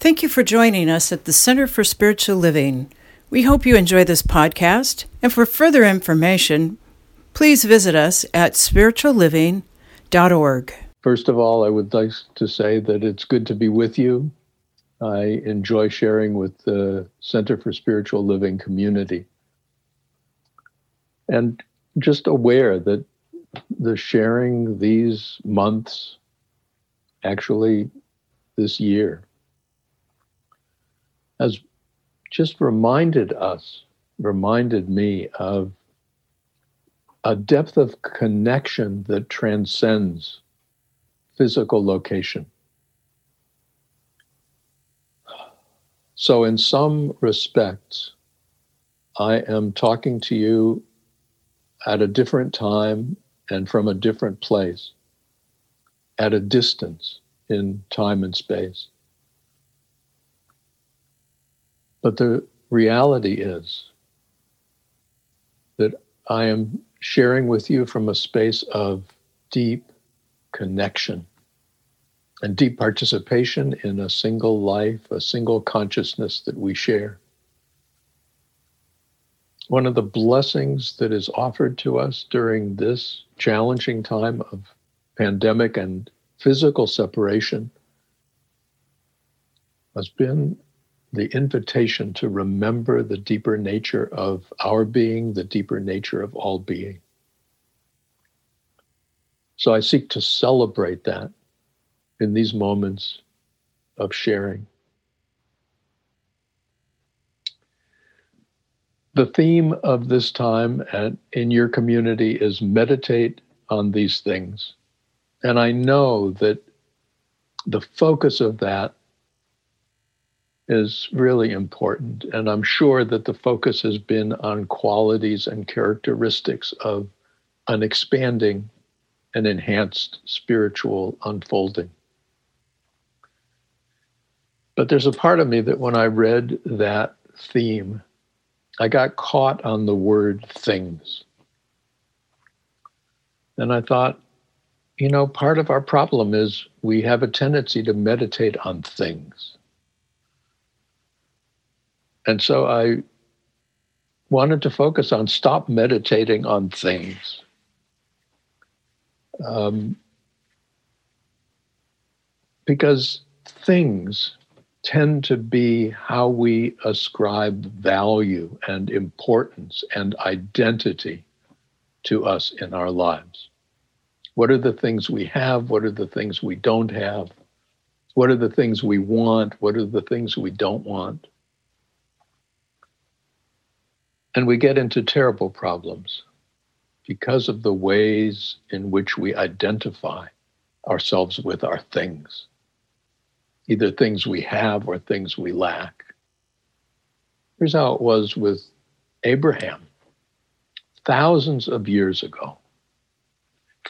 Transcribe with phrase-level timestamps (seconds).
[0.00, 2.90] Thank you for joining us at the Center for Spiritual Living.
[3.28, 6.78] We hope you enjoy this podcast, and for further information,
[7.34, 10.74] please visit us at spiritualliving.org.
[11.02, 14.30] First of all, I would like to say that it's good to be with you.
[15.02, 19.26] I enjoy sharing with the Center for Spiritual Living community.
[21.28, 21.62] And
[21.98, 23.04] just aware that
[23.78, 26.16] the sharing these months,
[27.22, 27.90] actually
[28.56, 29.24] this year,
[31.40, 31.58] has
[32.30, 33.84] just reminded us,
[34.18, 35.72] reminded me of
[37.24, 40.40] a depth of connection that transcends
[41.36, 42.46] physical location.
[46.14, 48.12] So, in some respects,
[49.18, 50.82] I am talking to you
[51.86, 53.16] at a different time
[53.48, 54.92] and from a different place,
[56.18, 58.88] at a distance in time and space.
[62.02, 63.90] But the reality is
[65.76, 65.94] that
[66.28, 69.04] I am sharing with you from a space of
[69.50, 69.90] deep
[70.52, 71.26] connection
[72.42, 77.18] and deep participation in a single life, a single consciousness that we share.
[79.68, 84.62] One of the blessings that is offered to us during this challenging time of
[85.16, 87.70] pandemic and physical separation
[89.94, 90.56] has been
[91.12, 96.58] the invitation to remember the deeper nature of our being, the deeper nature of all
[96.58, 97.00] being.
[99.56, 101.30] So I seek to celebrate that
[102.20, 103.20] in these moments
[103.98, 104.66] of sharing.
[109.14, 114.74] The theme of this time at, in your community is meditate on these things.
[115.42, 116.62] And I know that
[117.66, 118.94] the focus of that
[120.70, 122.24] is really important.
[122.32, 127.08] And I'm sure that the focus has been on qualities and characteristics of
[127.66, 128.70] an expanding
[129.34, 131.90] and enhanced spiritual unfolding.
[134.76, 138.00] But there's a part of me that when I read that theme,
[138.78, 141.24] I got caught on the word things.
[143.58, 144.20] And I thought,
[144.98, 149.56] you know, part of our problem is we have a tendency to meditate on things.
[152.30, 152.98] And so I
[154.30, 157.40] wanted to focus on stop meditating on things.
[159.44, 159.96] Um,
[162.66, 164.36] because things
[164.84, 171.24] tend to be how we ascribe value and importance and identity
[172.04, 173.48] to us in our lives.
[174.36, 175.68] What are the things we have?
[175.68, 177.32] What are the things we don't have?
[178.14, 179.54] What are the things we want?
[179.58, 181.26] What are the things we don't want?
[184.34, 186.22] And we get into terrible problems
[187.06, 190.26] because of the ways in which we identify
[190.86, 192.46] ourselves with our things,
[193.66, 196.04] either things we have or things we lack.
[197.58, 198.62] Here's how it was with
[199.24, 199.86] Abraham
[201.04, 202.56] thousands of years ago,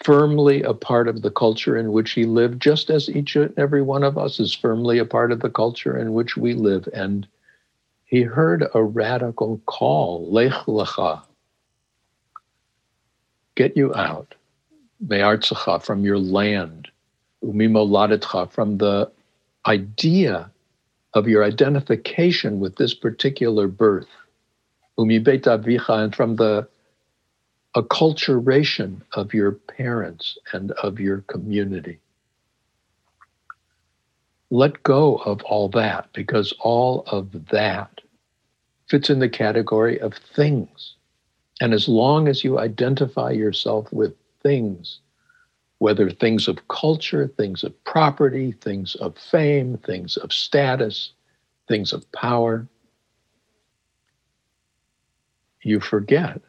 [0.04, 3.82] firmly a part of the culture in which he lived, just as each and every
[3.82, 6.88] one of us is firmly a part of the culture in which we live.
[6.94, 7.26] And
[8.10, 11.22] he heard a radical call, Lech Lecha,
[13.54, 14.34] get you out,
[15.00, 16.88] Me'artzecha, from your land,
[17.44, 19.10] Umimoladetcha, from the
[19.64, 20.50] idea
[21.14, 24.08] of your identification with this particular birth,
[24.98, 26.68] Umibet Avicha, and from the
[27.76, 32.00] acculturation of your parents and of your community
[34.50, 38.00] let go of all that because all of that
[38.88, 40.96] fits in the category of things.
[41.60, 44.98] And as long as you identify yourself with things,
[45.78, 51.12] whether things of culture, things of property, things of fame, things of status,
[51.68, 52.66] things of power,
[55.62, 56.40] you forget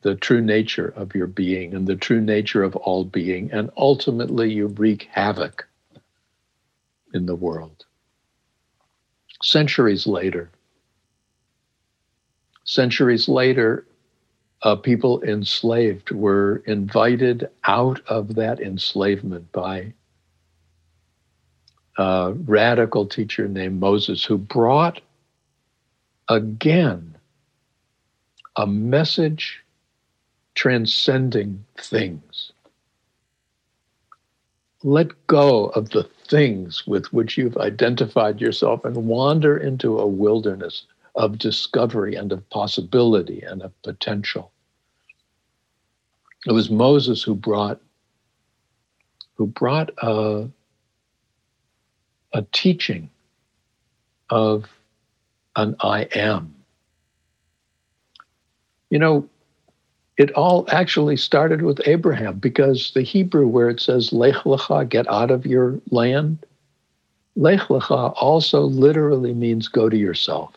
[0.00, 4.52] the true nature of your being and the true nature of all being, and ultimately
[4.52, 5.67] you wreak havoc
[7.14, 7.84] in the world.
[9.42, 10.50] Centuries later,
[12.64, 13.86] centuries later,
[14.62, 19.92] uh, people enslaved were invited out of that enslavement by
[21.96, 25.00] a radical teacher named Moses, who brought
[26.28, 27.16] again
[28.56, 29.64] a message
[30.54, 32.52] transcending things.
[34.82, 40.84] Let go of the things with which you've identified yourself and wander into a wilderness
[41.14, 44.52] of discovery and of possibility and of potential.
[46.46, 47.80] It was Moses who brought
[49.34, 50.48] who brought a,
[52.32, 53.08] a teaching
[54.30, 54.68] of
[55.54, 56.54] an I am.
[58.90, 59.28] You know,
[60.18, 65.08] it all actually started with Abraham because the Hebrew where it says Lech Lecha, get
[65.08, 66.44] out of your land,
[67.36, 70.52] Lech Lecha also literally means go to yourself.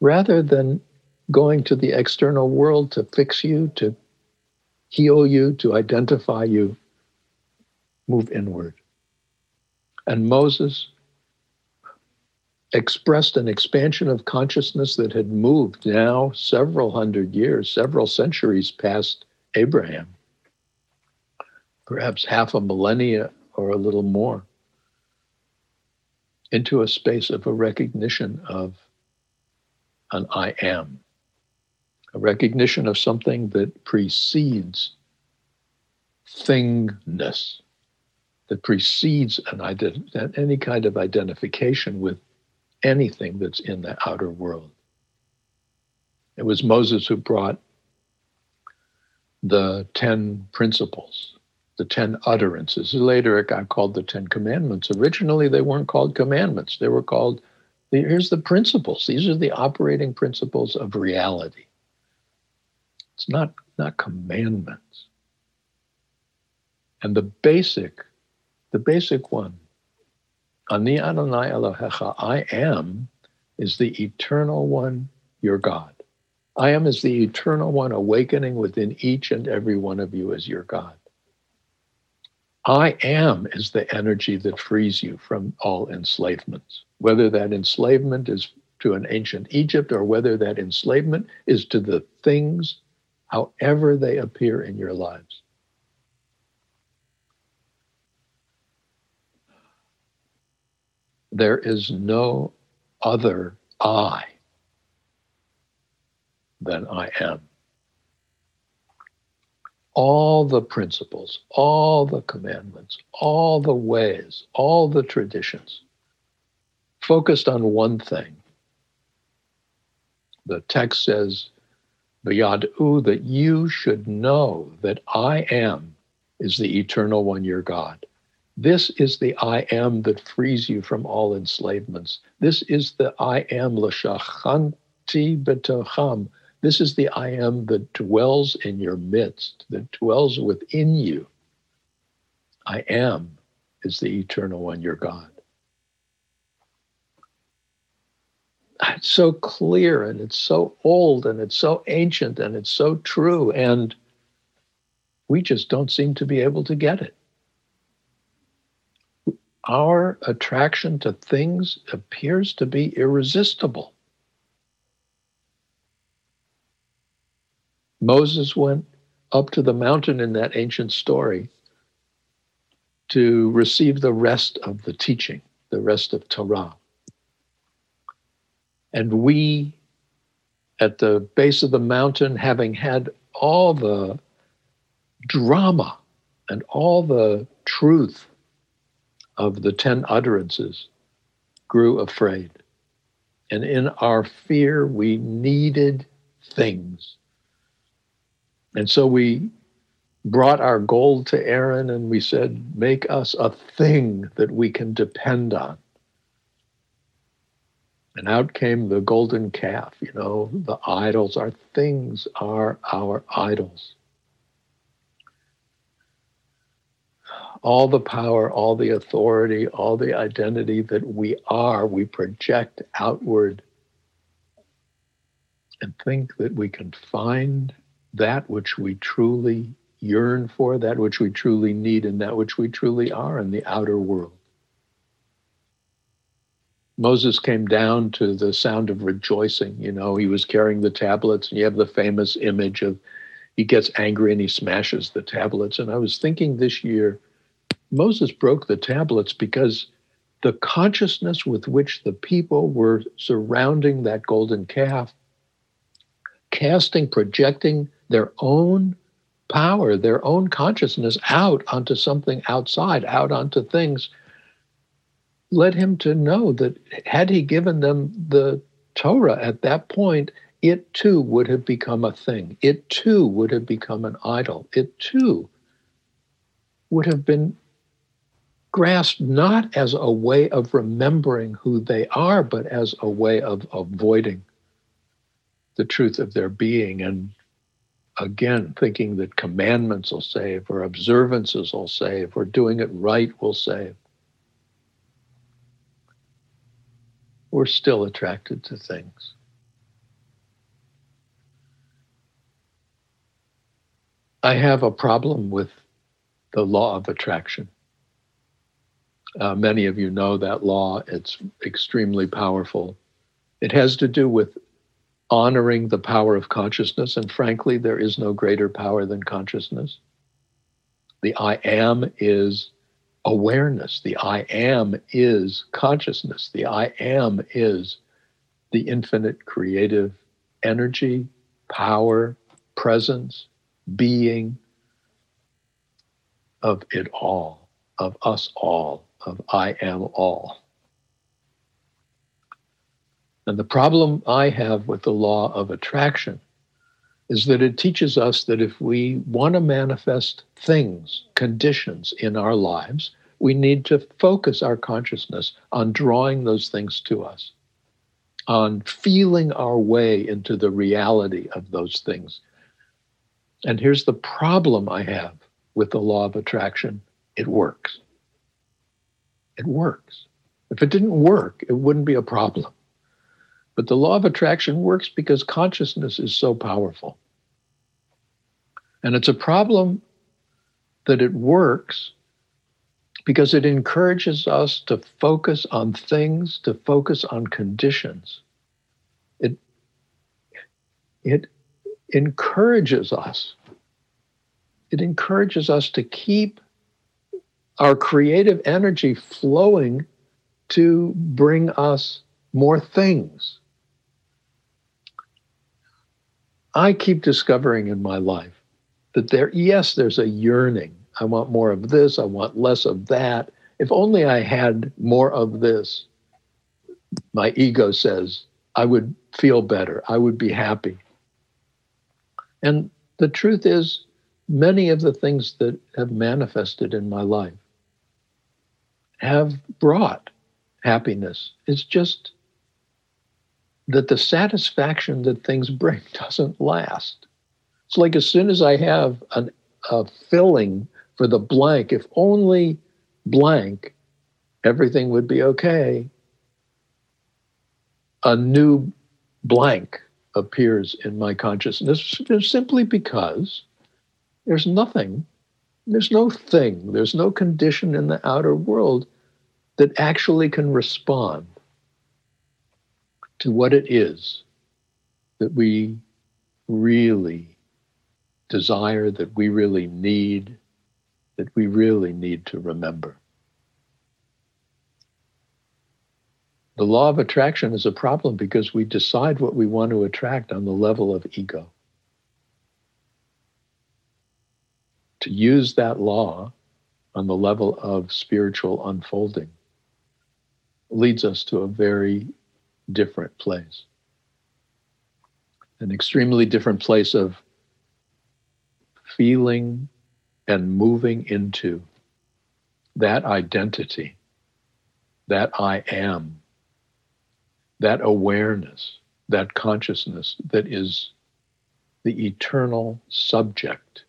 [0.00, 0.80] Rather than
[1.30, 3.94] going to the external world to fix you, to
[4.88, 6.74] heal you, to identify you,
[8.08, 8.72] move inward.
[10.06, 10.88] And Moses
[12.72, 19.24] expressed an expansion of consciousness that had moved now several hundred years, several centuries past
[19.54, 20.14] Abraham,
[21.86, 24.44] perhaps half a millennia or a little more,
[26.52, 28.74] into a space of a recognition of
[30.12, 31.00] an I am,
[32.14, 34.92] a recognition of something that precedes
[36.26, 37.60] thingness,
[38.48, 42.18] that precedes an ident- any kind of identification with
[42.82, 44.70] anything that's in the outer world.
[46.36, 47.58] It was Moses who brought
[49.42, 51.36] the 10 principles,
[51.78, 52.94] the 10 utterances.
[52.94, 54.90] Later it got called the 10 commandments.
[54.96, 57.40] Originally, they weren't called commandments, they were called
[57.90, 59.06] here's the principles.
[59.06, 61.64] These are the operating principles of reality.
[63.14, 65.06] It's not, not commandments.
[67.02, 68.04] And the basic,
[68.72, 69.58] the basic one
[70.70, 73.08] Ani Adonai Elohecha, I am,
[73.58, 75.08] is the eternal one,
[75.40, 75.94] your God.
[76.56, 80.48] I am is the eternal one awakening within each and every one of you as
[80.48, 80.94] your God.
[82.66, 88.52] I am is the energy that frees you from all enslavements, whether that enslavement is
[88.80, 92.80] to an ancient Egypt or whether that enslavement is to the things,
[93.28, 95.42] however they appear in your lives.
[101.32, 102.52] There is no
[103.02, 104.24] other I
[106.60, 107.40] than I am.
[109.94, 115.82] All the principles, all the commandments, all the ways, all the traditions
[117.00, 118.36] focused on one thing.
[120.46, 121.50] The text says,
[122.24, 125.94] V'yad'u, that you should know that I am
[126.40, 128.04] is the eternal one, your God.
[128.60, 132.18] This is the I am that frees you from all enslavements.
[132.40, 134.74] This is the I am l'shachanti
[135.44, 136.28] betocham.
[136.60, 141.28] This is the I am that dwells in your midst, that dwells within you.
[142.66, 143.38] I am
[143.84, 145.30] is the eternal one, your God.
[148.82, 153.52] It's so clear and it's so old and it's so ancient and it's so true.
[153.52, 153.94] And
[155.28, 157.14] we just don't seem to be able to get it
[159.68, 163.92] our attraction to things appears to be irresistible.
[168.00, 168.86] Moses went
[169.32, 171.48] up to the mountain in that ancient story
[173.08, 176.74] to receive the rest of the teaching, the rest of Torah.
[178.94, 179.74] And we,
[180.80, 184.18] at the base of the mountain, having had all the
[185.26, 185.98] drama
[186.48, 188.26] and all the truth
[189.38, 190.88] of the 10 utterances
[191.68, 192.50] grew afraid.
[193.50, 196.04] And in our fear, we needed
[196.52, 197.16] things.
[198.74, 199.50] And so we
[200.24, 204.92] brought our gold to Aaron and we said, Make us a thing that we can
[204.92, 205.78] depend on.
[208.16, 213.94] And out came the golden calf, you know, the idols, our things are our idols.
[217.62, 223.62] All the power, all the authority, all the identity that we are, we project outward
[225.80, 227.72] and think that we can find
[228.14, 229.68] that which we truly
[230.00, 233.64] yearn for, that which we truly need, and that which we truly are in the
[233.64, 234.32] outer world.
[236.96, 239.76] Moses came down to the sound of rejoicing.
[239.80, 242.98] You know, he was carrying the tablets, and you have the famous image of
[243.56, 245.78] he gets angry and he smashes the tablets.
[245.78, 247.18] And I was thinking this year,
[247.90, 249.86] Moses broke the tablets because
[250.42, 255.14] the consciousness with which the people were surrounding that golden calf,
[256.50, 258.94] casting, projecting their own
[259.48, 264.10] power, their own consciousness out onto something outside, out onto things,
[265.50, 266.76] led him to know that
[267.06, 268.60] had he given them the
[268.94, 270.30] Torah at that point,
[270.60, 272.56] it too would have become a thing.
[272.60, 274.66] It too would have become an idol.
[274.74, 275.48] It too
[276.90, 277.56] would have been
[278.72, 283.66] grasped not as a way of remembering who they are, but as a way of
[283.72, 284.42] avoiding
[285.76, 287.02] the truth of their being.
[287.02, 287.30] And
[288.20, 293.54] again, thinking that commandments will save, or observances will save, or doing it right will
[293.54, 293.94] save.
[297.50, 299.34] We're still attracted to things.
[304.42, 305.70] I have a problem with
[306.52, 307.68] the law of attraction.
[309.38, 312.96] Uh, many of you know that law, it's extremely powerful.
[313.60, 314.58] It has to do with
[315.30, 319.98] honoring the power of consciousness, and frankly, there is no greater power than consciousness.
[321.22, 322.70] The I am is
[323.24, 324.00] awareness.
[324.02, 326.50] The I am is consciousness.
[326.52, 327.98] The I am is
[328.72, 330.12] the infinite creative
[330.62, 331.26] energy,
[331.70, 332.36] power,
[332.74, 333.46] presence,
[333.96, 334.58] being
[336.62, 337.68] of it all,
[337.98, 340.58] of us all, of I am all.
[343.46, 346.40] And the problem I have with the law of attraction
[347.28, 352.54] is that it teaches us that if we want to manifest things, conditions in our
[352.54, 357.52] lives, we need to focus our consciousness on drawing those things to us,
[358.48, 362.40] on feeling our way into the reality of those things.
[363.64, 365.34] And here's the problem I have
[365.74, 367.00] with the law of attraction
[367.36, 367.98] it works.
[369.58, 370.26] It works.
[370.70, 372.72] If it didn't work, it wouldn't be a problem.
[373.74, 377.18] But the law of attraction works because consciousness is so powerful.
[379.02, 380.02] And it's a problem
[381.06, 382.12] that it works
[383.24, 388.40] because it encourages us to focus on things, to focus on conditions.
[389.40, 389.58] It,
[391.24, 391.46] it
[392.10, 393.54] encourages us.
[394.90, 396.60] It encourages us to keep
[397.78, 400.04] our creative energy flowing
[400.70, 402.20] to bring us
[402.52, 403.58] more things.
[406.74, 408.52] I keep discovering in my life
[409.14, 410.94] that there, yes, there's a yearning.
[411.20, 413.50] I want more of this, I want less of that.
[413.78, 416.06] If only I had more of this,
[417.32, 418.44] my ego says,
[418.76, 420.98] I would feel better, I would be happy.
[422.62, 424.04] And the truth is,
[424.48, 427.54] many of the things that have manifested in my life
[429.18, 430.30] have brought
[430.84, 431.52] happiness.
[431.66, 432.32] It's just
[433.88, 437.26] that the satisfaction that things bring doesn't last.
[437.86, 439.50] It's like as soon as I have an,
[439.90, 442.76] a filling for the blank, if only
[443.26, 443.94] blank,
[444.64, 446.08] everything would be okay.
[448.24, 448.92] A new
[449.44, 450.00] blank
[450.34, 453.62] appears in my consciousness simply because
[454.46, 455.26] there's nothing,
[455.92, 459.06] there's no thing, there's no condition in the outer world
[459.76, 461.46] that actually can respond
[463.38, 464.42] to what it is
[465.38, 465.96] that we
[466.66, 467.56] really
[468.48, 470.56] desire, that we really need,
[471.36, 473.16] that we really need to remember.
[476.76, 480.52] The law of attraction is a problem because we decide what we want to attract
[480.52, 481.70] on the level of ego.
[485.20, 486.52] To use that law
[487.14, 489.50] on the level of spiritual unfolding
[490.90, 492.26] leads us to a very
[492.92, 493.84] different place.
[495.80, 497.36] An extremely different place of
[499.16, 499.88] feeling
[500.46, 501.82] and moving into
[502.96, 504.16] that identity,
[505.28, 506.40] that I am,
[507.80, 508.98] that awareness,
[509.28, 511.10] that consciousness that is
[512.04, 514.04] the eternal subject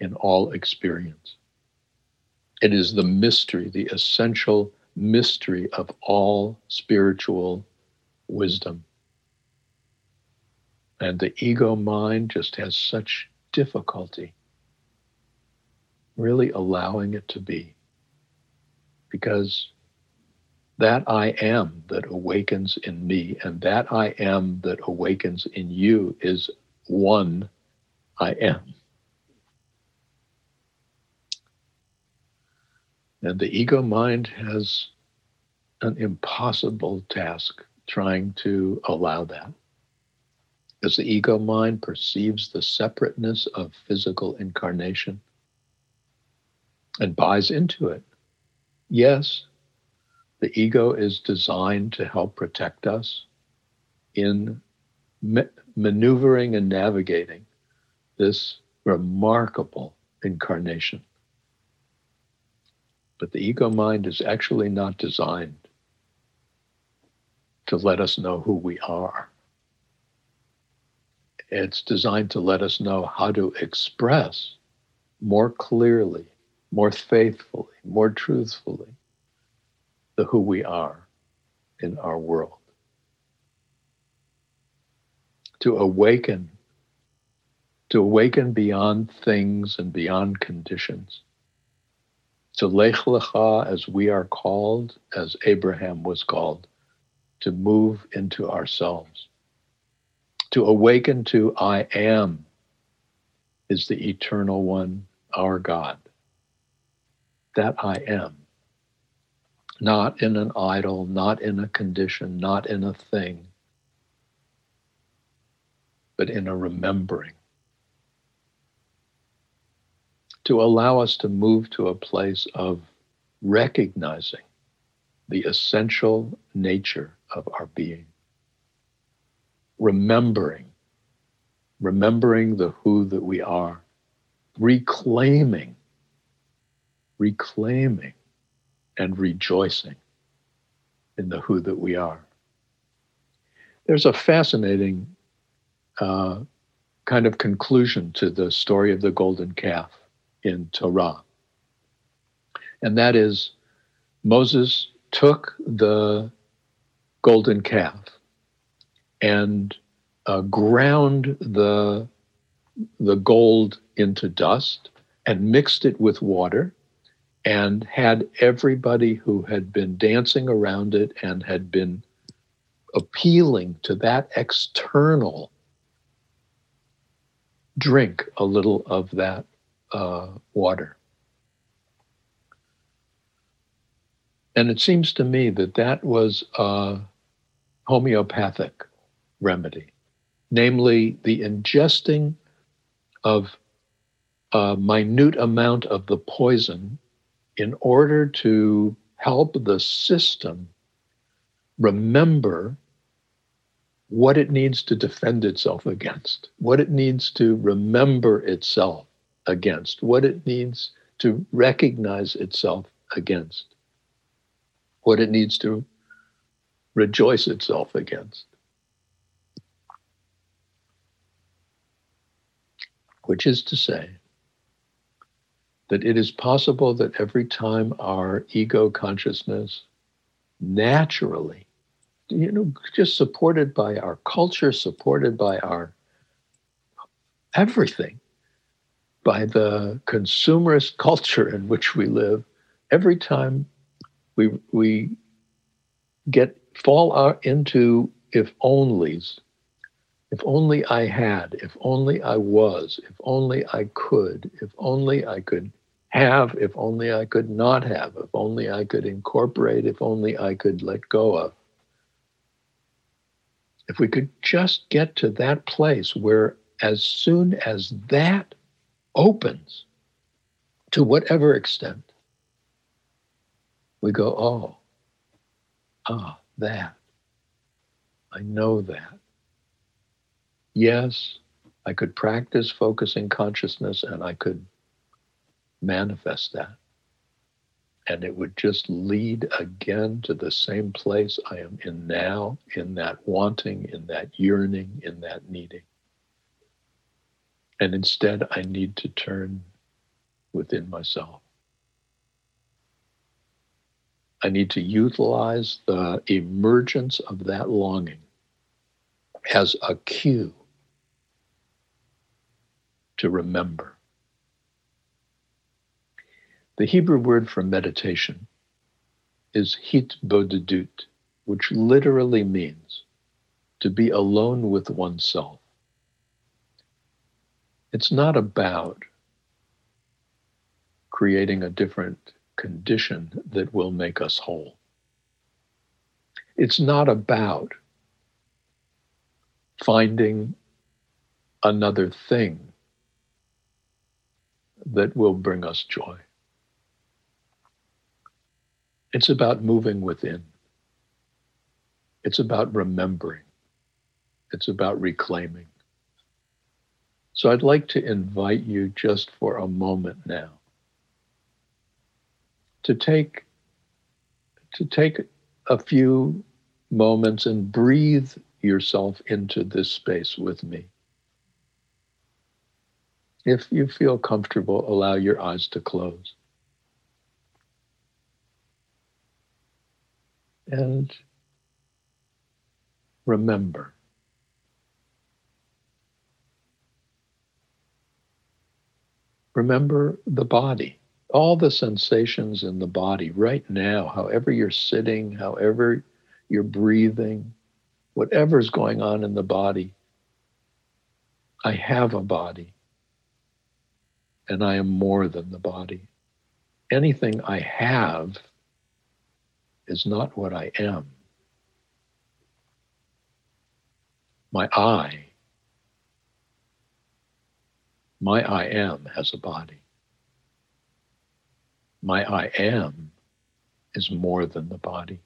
[0.00, 1.36] in all experience.
[2.62, 7.64] It is the mystery, the essential mystery of all spiritual
[8.28, 8.84] wisdom.
[11.00, 14.32] And the ego mind just has such difficulty
[16.16, 17.74] really allowing it to be.
[19.10, 19.70] Because
[20.78, 26.16] that I am that awakens in me and that I am that awakens in you
[26.20, 26.50] is
[26.88, 27.48] one
[28.18, 28.74] I am.
[33.24, 34.88] And the ego mind has
[35.82, 39.52] an impossible task trying to allow that.
[40.84, 45.20] as the ego mind perceives the separateness of physical incarnation
[47.00, 48.02] and buys into it.
[48.90, 49.46] Yes,
[50.40, 53.26] the ego is designed to help protect us
[54.14, 54.62] in
[55.22, 55.42] ma-
[55.76, 57.46] maneuvering and navigating
[58.18, 61.02] this remarkable incarnation.
[63.18, 65.56] But the ego mind is actually not designed
[67.66, 69.28] to let us know who we are.
[71.50, 74.56] It's designed to let us know how to express
[75.20, 76.26] more clearly,
[76.72, 78.88] more faithfully, more truthfully
[80.16, 81.06] the who we are
[81.80, 82.58] in our world.
[85.60, 86.50] To awaken,
[87.90, 91.20] to awaken beyond things and beyond conditions.
[92.58, 96.66] To lech lecha, as we are called, as Abraham was called,
[97.40, 99.28] to move into ourselves.
[100.52, 102.46] To awaken to I am
[103.68, 105.06] is the eternal one,
[105.36, 105.98] our God.
[107.56, 108.36] That I am
[109.80, 113.48] not in an idol, not in a condition, not in a thing,
[116.16, 117.32] but in a remembering.
[120.44, 122.82] To allow us to move to a place of
[123.40, 124.40] recognizing
[125.28, 128.06] the essential nature of our being.
[129.78, 130.66] Remembering,
[131.80, 133.80] remembering the who that we are,
[134.58, 135.76] reclaiming,
[137.18, 138.12] reclaiming
[138.98, 139.96] and rejoicing
[141.18, 142.24] in the who that we are.
[143.86, 145.06] There's a fascinating
[146.00, 146.40] uh,
[147.04, 149.90] kind of conclusion to the story of the golden calf
[150.44, 151.22] in Torah.
[152.82, 153.52] And that is
[154.22, 156.30] Moses took the
[157.22, 157.98] golden calf
[159.22, 159.74] and
[160.26, 162.06] uh, ground the,
[163.00, 164.90] the gold into dust
[165.26, 166.74] and mixed it with water
[167.44, 172.02] and had everybody who had been dancing around it and had been
[172.94, 175.50] appealing to that external
[177.76, 179.44] drink a little of that
[179.94, 180.96] uh, water.
[184.56, 186.98] And it seems to me that that was a
[187.84, 188.84] homeopathic
[189.40, 189.86] remedy,
[190.50, 192.34] namely the ingesting
[193.22, 193.56] of
[194.52, 196.98] a minute amount of the poison
[197.56, 200.68] in order to help the system
[201.78, 202.76] remember
[204.08, 209.06] what it needs to defend itself against, what it needs to remember itself
[209.46, 213.74] against, what it needs to recognize itself against,
[215.02, 215.84] what it needs to
[216.94, 218.46] rejoice itself against.
[223.24, 224.10] Which is to say,
[225.88, 229.82] that it is possible that every time our ego consciousness
[230.60, 231.66] naturally,
[232.28, 235.92] you know, just supported by our culture, supported by our
[237.54, 238.18] everything,
[239.24, 242.44] by the consumerist culture in which we live,
[242.90, 243.66] every time
[244.36, 245.16] we we
[246.30, 249.38] get fall out into if onlys,
[250.30, 255.40] if only I had, if only I was, if only I could, if only I
[255.40, 255.72] could
[256.08, 260.54] have, if only I could not have, if only I could incorporate, if only I
[260.54, 261.52] could let go of.
[263.88, 268.54] If we could just get to that place where, as soon as that
[269.14, 269.84] opens,
[270.92, 272.02] to whatever extent,
[274.00, 274.76] we go, oh,
[276.08, 276.94] ah, that.
[278.32, 279.18] I know that
[280.74, 281.38] yes,
[281.86, 284.64] I could practice focusing consciousness and I could
[285.80, 286.72] manifest that.
[288.06, 292.94] And it would just lead again to the same place I am in now, in
[292.96, 295.82] that wanting, in that yearning, in that needing.
[297.84, 299.62] And instead, I need to turn
[300.54, 301.42] within myself.
[304.42, 308.22] I need to utilize the emergence of that longing
[309.52, 310.54] as a cue
[313.18, 313.98] to remember.
[316.78, 318.46] The Hebrew word for meditation
[319.52, 321.04] is hitbodedut,
[321.44, 323.02] which literally means
[323.80, 325.58] to be alone with oneself.
[327.94, 329.04] It's not about
[331.10, 334.76] creating a different condition that will make us whole.
[336.56, 337.72] It's not about
[339.84, 340.56] finding
[341.62, 342.72] another thing
[344.86, 346.18] that will bring us joy.
[349.12, 350.42] It's about moving within.
[352.24, 353.44] It's about remembering.
[354.52, 355.68] It's about reclaiming.
[357.34, 360.50] So I'd like to invite you just for a moment now
[362.84, 363.44] to take
[364.74, 365.20] to take
[365.68, 366.44] a few
[366.90, 370.86] moments and breathe yourself into this space with me.
[373.44, 376.34] If you feel comfortable, allow your eyes to close.
[380.68, 381.12] And
[383.26, 383.92] remember
[389.54, 390.98] remember the body,
[391.30, 396.04] all the sensations in the body right now, however you're sitting, however
[396.48, 397.52] you're breathing,
[398.14, 399.94] whatever's going on in the body.
[401.64, 402.74] I have a body
[404.48, 406.06] and I am more than the body.
[406.90, 408.36] Anything I have
[409.88, 411.06] is not what I am.
[414.52, 415.24] My I,
[418.24, 419.82] my I am has a body.
[422.02, 423.10] My I am
[423.94, 425.20] is more than the body.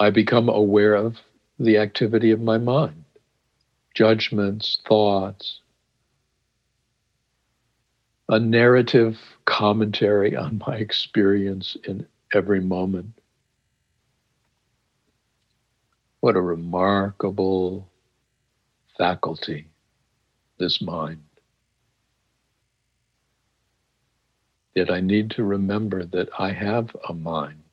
[0.00, 1.14] I become aware of
[1.60, 3.04] the activity of my mind,
[3.94, 5.60] judgments, thoughts,
[8.28, 13.21] a narrative commentary on my experience in every moment.
[16.22, 17.90] What a remarkable
[18.96, 19.66] faculty,
[20.56, 21.24] this mind.
[24.76, 27.64] Yet I need to remember that I have a mind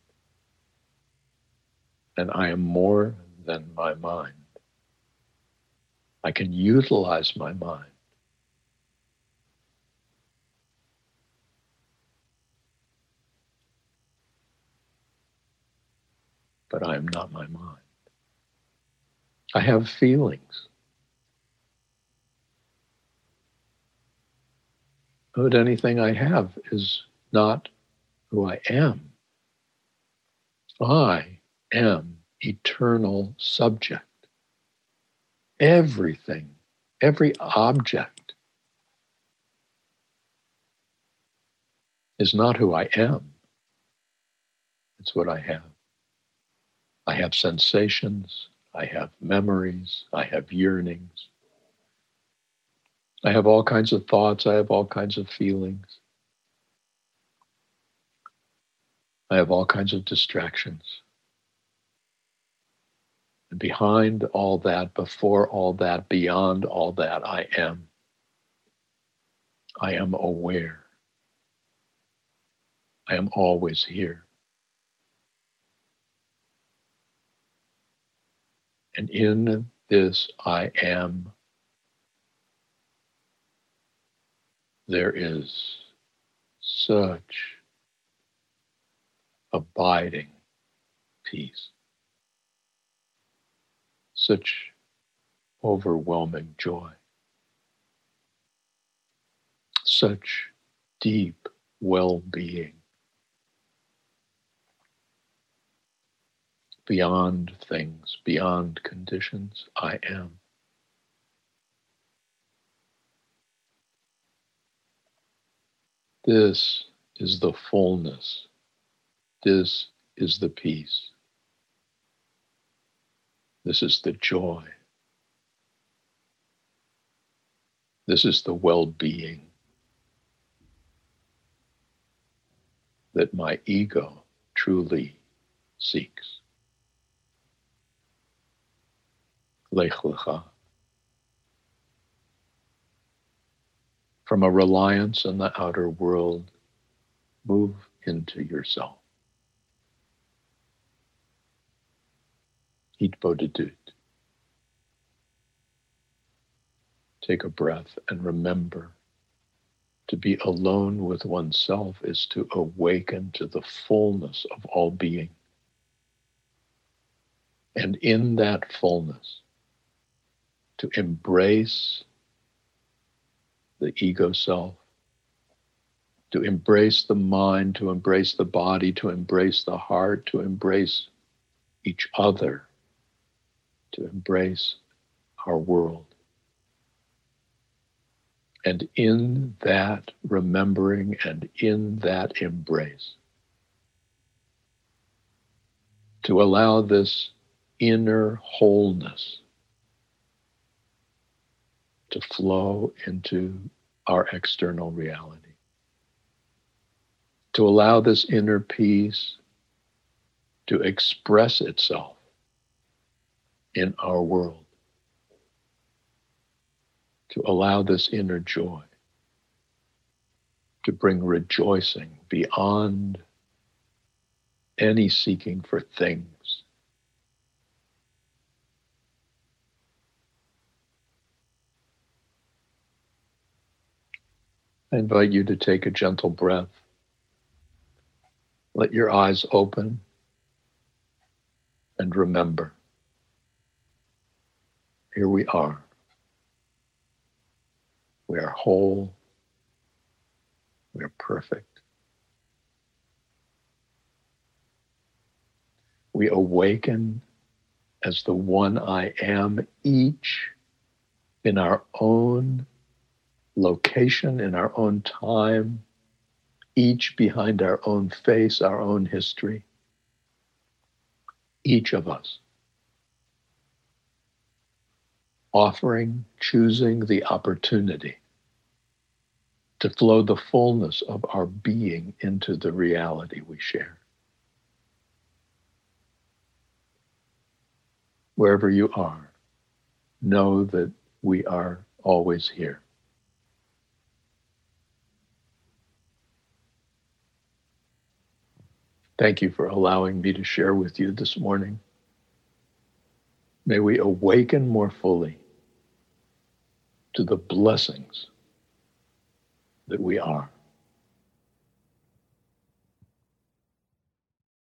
[2.18, 3.14] and I am more
[3.46, 4.34] than my mind.
[6.24, 7.92] I can utilize my mind.
[16.72, 17.78] But I am not my mind.
[19.56, 20.68] I have feelings.
[25.36, 27.70] But anything I have is not
[28.30, 29.12] who I am.
[30.82, 31.40] I
[31.74, 34.06] am eternal subject.
[35.60, 36.56] Everything,
[37.02, 38.34] every object
[42.18, 43.34] is not who I am.
[45.00, 45.64] It's what I have.
[47.08, 51.28] I have sensations, I have memories, I have yearnings.
[53.26, 56.00] I have all kinds of thoughts, I have all kinds of feelings.
[59.30, 61.02] I have all kinds of distractions.
[63.52, 67.90] And behind all that, before all that, beyond all that, I am.
[69.82, 70.86] I am aware.
[73.10, 74.24] I am always here.
[79.00, 81.32] And in this I am,
[84.90, 85.78] there is
[86.60, 87.56] such
[89.54, 90.28] abiding
[91.24, 91.70] peace
[94.16, 94.74] such
[95.64, 96.92] overwhelming joy,
[99.86, 100.50] such
[101.00, 101.48] deep
[101.80, 102.79] well being
[106.90, 109.66] beyond things, beyond conditions.
[109.78, 110.40] I am.
[116.26, 116.86] This
[117.18, 118.48] is the fullness.
[119.44, 121.12] This is the peace.
[123.64, 124.64] This is the joy.
[128.08, 129.46] This is the well being
[133.14, 134.24] that my ego
[134.56, 135.20] truly
[135.78, 136.39] seeks.
[139.72, 140.44] Lech Lecha.
[144.26, 146.52] From a reliance on the outer world,
[147.46, 148.98] move into yourself.
[153.02, 153.72] Hitbodedut.
[157.22, 158.92] Take a breath and remember
[160.10, 165.30] to be alone with oneself is to awaken to the fullness of all being.
[167.76, 169.42] And in that fullness,
[170.80, 172.04] to embrace
[173.80, 174.76] the ego self,
[176.32, 181.08] to embrace the mind, to embrace the body, to embrace the heart, to embrace
[181.86, 182.64] each other,
[183.92, 184.76] to embrace
[185.46, 186.06] our world.
[188.66, 193.16] And in that remembering and in that embrace,
[196.24, 197.32] to allow this
[197.80, 199.40] inner wholeness
[202.12, 203.60] to flow into
[204.08, 205.54] our external reality.
[207.54, 209.38] To allow this inner peace
[210.68, 212.16] to express itself
[213.76, 214.66] in our world.
[217.32, 218.82] To allow this inner joy
[220.90, 223.20] to bring rejoicing beyond
[224.80, 226.26] any seeking for things.
[234.92, 236.70] I invite you to take a gentle breath.
[238.74, 240.00] Let your eyes open
[241.98, 242.74] and remember
[245.14, 245.84] here we are.
[248.28, 249.12] We are whole.
[250.94, 251.70] We are perfect.
[256.20, 257.22] we awaken
[258.04, 260.50] as the one I am, each
[261.46, 262.66] in our own
[263.62, 265.84] location, in our own time,
[266.76, 269.64] each behind our own face, our own history.
[271.64, 272.40] Each of us
[275.52, 278.18] offering, choosing the opportunity
[279.80, 284.00] to flow the fullness of our being into the reality we share.
[288.40, 289.30] wherever you are,
[290.22, 290.90] know that
[291.22, 292.80] we are always here.
[299.20, 301.78] Thank you for allowing me to share with you this morning.
[303.66, 305.38] May we awaken more fully
[307.16, 308.28] to the blessings
[309.90, 310.50] that we are.